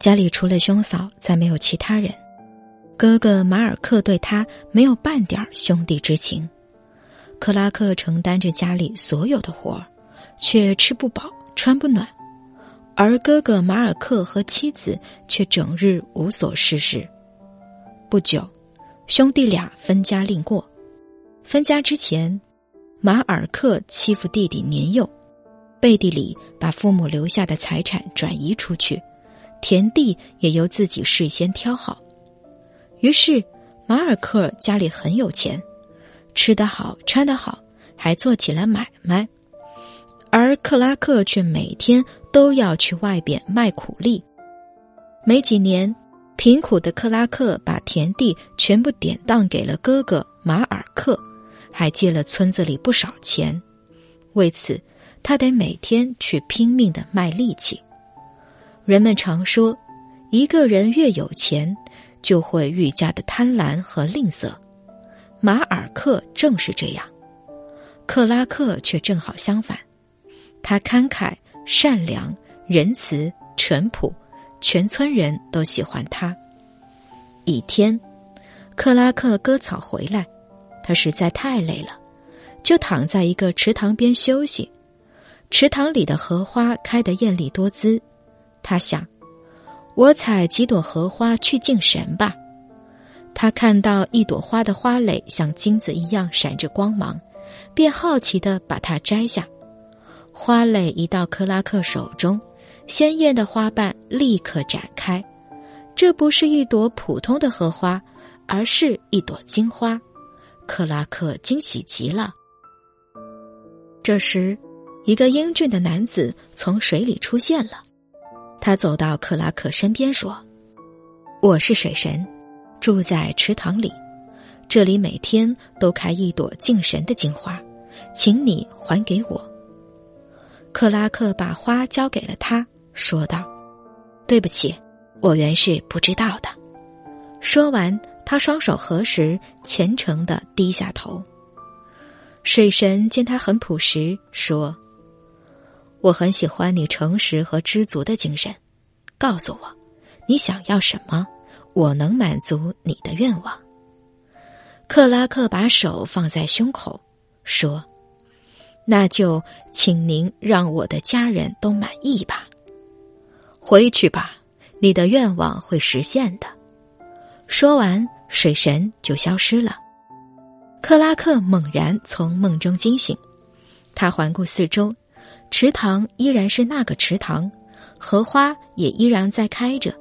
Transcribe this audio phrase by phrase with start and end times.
[0.00, 2.10] 家里除了兄嫂，再没有其他人。
[2.96, 6.48] 哥哥马尔克对他没有半点兄弟之情。
[7.38, 9.86] 克拉克承担着家里所有的活儿，
[10.38, 12.08] 却吃不饱穿不暖，
[12.94, 17.06] 而哥哥马尔克和妻子却整日无所事事。
[18.08, 18.48] 不久，
[19.06, 20.66] 兄弟俩分家另过。
[21.44, 22.40] 分家之前，
[23.02, 25.08] 马尔克欺负弟弟年幼，
[25.78, 28.98] 背地里把父母留下的财产转移出去。
[29.60, 32.00] 田地也由自己事先挑好，
[33.00, 33.42] 于是
[33.86, 35.60] 马尔克家里很有钱，
[36.34, 37.58] 吃得好，穿得好，
[37.96, 39.28] 还做起了买卖。
[40.30, 44.22] 而克拉克却每天都要去外边卖苦力。
[45.24, 45.94] 没几年，
[46.36, 51.18] 贫苦的克拉克把田地全部典当给了哥哥马尔克，
[51.72, 53.60] 还借了村子里不少钱。
[54.34, 54.80] 为此，
[55.22, 57.80] 他得每天去拼命的卖力气。
[58.84, 59.76] 人们常说，
[60.30, 61.76] 一个人越有钱，
[62.22, 64.50] 就会愈加的贪婪和吝啬。
[65.40, 67.04] 马尔克正是这样，
[68.06, 69.78] 克拉克却正好相反。
[70.62, 71.32] 他慷慨、
[71.64, 72.34] 善良、
[72.66, 74.12] 仁慈、淳朴，
[74.60, 76.36] 全村人都喜欢他。
[77.44, 77.98] 一天，
[78.74, 80.26] 克拉克割草回来，
[80.82, 81.98] 他实在太累了，
[82.62, 84.70] 就躺在一个池塘边休息。
[85.50, 88.00] 池塘里的荷花开得艳丽多姿。
[88.62, 89.06] 他想，
[89.94, 92.34] 我采几朵荷花去敬神吧。
[93.34, 97.18] 他看到一朵花的花蕾像金子一样闪着光芒，
[97.74, 99.46] 便好奇的把它摘下。
[100.32, 102.40] 花蕾一到克拉克手中，
[102.86, 105.24] 鲜艳的花瓣立刻展开。
[105.94, 108.00] 这不是一朵普通的荷花，
[108.46, 110.00] 而是一朵金花。
[110.66, 112.32] 克拉克惊喜极了。
[114.02, 114.56] 这时，
[115.04, 117.82] 一个英俊的男子从水里出现了。
[118.60, 120.36] 他走到克拉克身边说
[121.40, 122.24] ：“我是水神，
[122.78, 123.90] 住在池塘里，
[124.68, 127.58] 这里每天都开一朵敬神的金花，
[128.14, 129.42] 请你还给我。”
[130.72, 133.48] 克拉克把花交给了他，说道
[134.28, 134.74] ：“对不起，
[135.20, 136.48] 我原是不知道的。”
[137.40, 141.22] 说完，他双手合十，虔诚的低下头。
[142.42, 144.76] 水神见他很朴实，说。
[146.00, 148.54] 我很喜欢你诚实和知足的精神，
[149.18, 149.76] 告诉我，
[150.26, 151.26] 你想要什么，
[151.74, 153.58] 我能满足你的愿望。
[154.88, 157.00] 克拉克把手放在胸口，
[157.44, 157.84] 说
[158.86, 162.48] ：“那就请您让我的家人都满意吧。
[163.60, 164.32] 回去吧，
[164.80, 166.46] 你的愿望会实现的。”
[167.46, 169.76] 说完，水神就消失了。
[170.80, 173.16] 克拉克猛然从梦中惊醒，
[173.94, 174.94] 他环顾四周。
[175.50, 177.50] 池塘依然是那个池塘，
[177.98, 179.92] 荷花也依然在开着，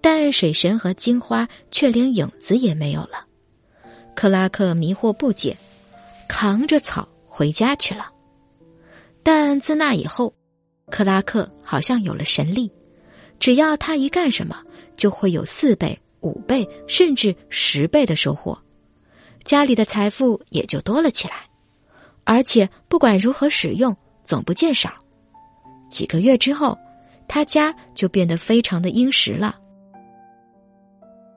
[0.00, 3.26] 但水神和金花却连影子也没有了。
[4.14, 5.56] 克拉克迷惑不解，
[6.28, 8.06] 扛着草回家去了。
[9.22, 10.32] 但自那以后，
[10.88, 12.70] 克拉克好像有了神力，
[13.40, 14.62] 只要他一干什么，
[14.96, 18.56] 就会有四倍、五倍，甚至十倍的收获，
[19.42, 21.48] 家里的财富也就多了起来，
[22.22, 23.96] 而且不管如何使用。
[24.26, 24.92] 总不见少，
[25.88, 26.76] 几个月之后，
[27.28, 29.56] 他家就变得非常的殷实了。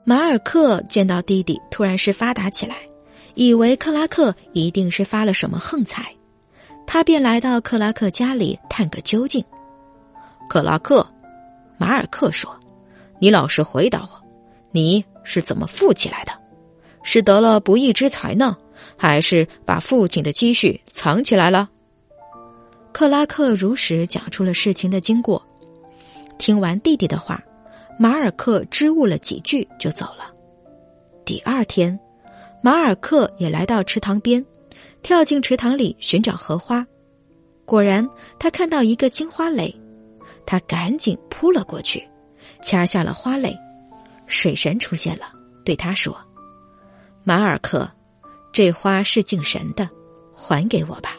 [0.04, 2.76] 马尔克见到弟弟突然是发达起来，
[3.34, 6.12] 以为克拉克一定是发了什么横财，
[6.84, 9.44] 他便来到克拉克家里探个究竟。
[10.48, 11.06] 克拉克，
[11.78, 12.50] 马尔克说
[13.20, 14.08] ：“你老实回答我，
[14.72, 16.32] 你是怎么富起来的？
[17.04, 18.56] 是得了不义之财呢，
[18.96, 21.70] 还是把父亲的积蓄藏起来了？”
[22.92, 25.42] 克拉克如实讲出了事情的经过。
[26.38, 27.42] 听完弟弟的话，
[27.98, 30.30] 马尔克支吾了几句就走了。
[31.24, 31.98] 第二天，
[32.62, 34.44] 马尔克也来到池塘边，
[35.02, 36.86] 跳进池塘里寻找荷花。
[37.64, 38.08] 果然，
[38.38, 39.74] 他看到一个金花蕾，
[40.44, 42.06] 他赶紧扑了过去，
[42.62, 43.56] 掐下了花蕾。
[44.26, 45.32] 水神出现了，
[45.64, 46.16] 对他说
[47.22, 47.88] ：“马尔克，
[48.52, 49.88] 这花是敬神的，
[50.32, 51.16] 还给我吧。”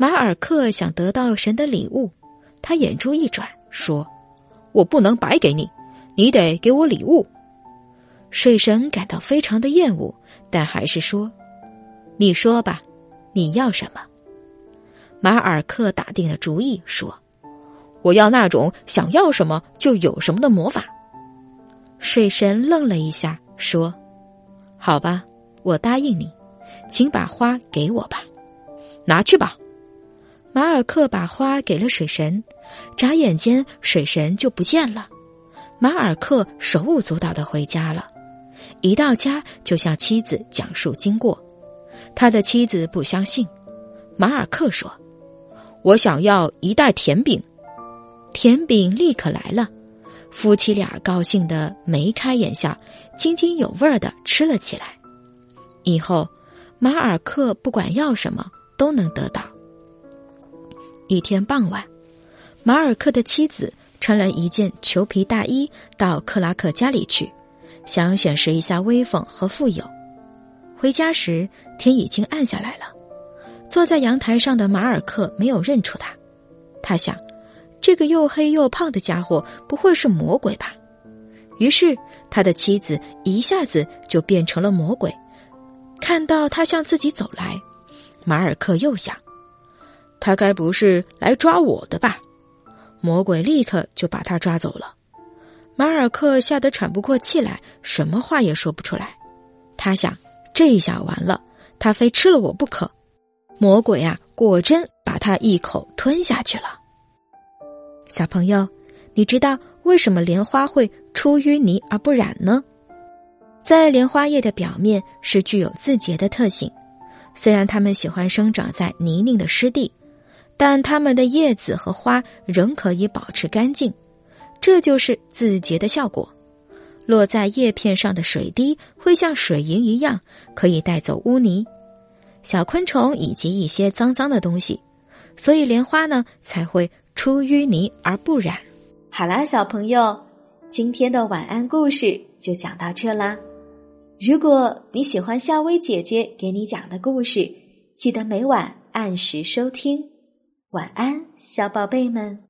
[0.00, 2.08] 马尔克想得到神的礼物，
[2.62, 4.06] 他眼珠一转，说
[4.70, 5.68] ：“我不能白给你，
[6.14, 7.26] 你得给我礼物。
[8.30, 10.14] 水神感到非常的厌恶，
[10.50, 11.28] 但还是说
[12.16, 12.80] ：“你说吧，
[13.32, 14.00] 你要什么？”
[15.20, 17.12] 马尔克打定了主意说
[18.02, 20.84] ：“我要那种想要什么就有什么的魔法。”
[21.98, 23.92] 水神愣了一下，说
[24.78, 25.24] ：“好吧，
[25.64, 26.30] 我答应你，
[26.88, 28.22] 请把花给我吧，
[29.04, 29.58] 拿去吧。”
[30.52, 32.42] 马尔克把花给了水神，
[32.96, 35.08] 眨眼间水神就不见了。
[35.78, 38.06] 马尔克手舞足蹈的回家了，
[38.80, 41.40] 一到家就向妻子讲述经过。
[42.14, 43.46] 他的妻子不相信。
[44.16, 44.90] 马尔克说
[45.84, 47.40] ：“我想要一袋甜饼。”
[48.34, 49.68] 甜饼立刻来了。
[50.30, 52.76] 夫妻俩高兴得眉开眼笑，
[53.16, 54.98] 津津有味的吃了起来。
[55.84, 56.28] 以后，
[56.78, 58.44] 马尔克不管要什么
[58.76, 59.42] 都能得到。
[61.08, 61.82] 一天傍晚，
[62.62, 67.30] 马尔克的妻子穿了一件裘皮大衣到克拉克家里去，
[67.86, 69.82] 想显示一下威风和富有。
[70.76, 72.92] 回家时，天已经暗下来了。
[73.70, 76.12] 坐在阳台上的马尔克没有认出他，
[76.82, 77.16] 他想。
[77.80, 80.74] 这个又黑又胖的家伙不会是魔鬼吧？
[81.58, 81.96] 于是
[82.28, 85.14] 他的妻子一下子就变成了魔鬼。
[86.00, 87.58] 看到他向自己走来，
[88.24, 89.16] 马尔克又想：
[90.20, 92.18] 他该不是来抓我的吧？
[93.00, 94.94] 魔鬼立刻就把他抓走了。
[95.76, 99.16] 马尔克吓得喘不过气来，什么话也说不出来。
[99.76, 100.16] 他想：
[100.52, 101.40] 这一下完了，
[101.78, 102.90] 他非吃了我不可。
[103.58, 106.78] 魔鬼啊，果真把他一口吞下去了。
[108.08, 108.68] 小朋友，
[109.14, 112.62] 你知道为什么莲花会出淤泥而不染呢？
[113.62, 116.68] 在莲花叶的表面是具有自洁的特性，
[117.34, 119.92] 虽然它们喜欢生长在泥泞的湿地，
[120.58, 123.90] 但它们的叶子和花仍可以保持干净，
[124.60, 126.28] 这就是自洁的效果。
[127.06, 130.20] 落在叶片上的水滴会像水银一样，
[130.54, 131.64] 可以带走污泥、
[132.42, 134.78] 小昆虫以及一些脏脏的东西，
[135.34, 136.90] 所以莲花呢才会。
[137.18, 138.56] 出淤泥而不染。
[139.10, 140.16] 好啦，小朋友，
[140.70, 143.36] 今天的晚安故事就讲到这啦。
[144.20, 147.52] 如果你喜欢夏薇姐姐给你讲的故事，
[147.96, 150.00] 记得每晚按时收听。
[150.72, 152.44] 晚安，小宝贝们。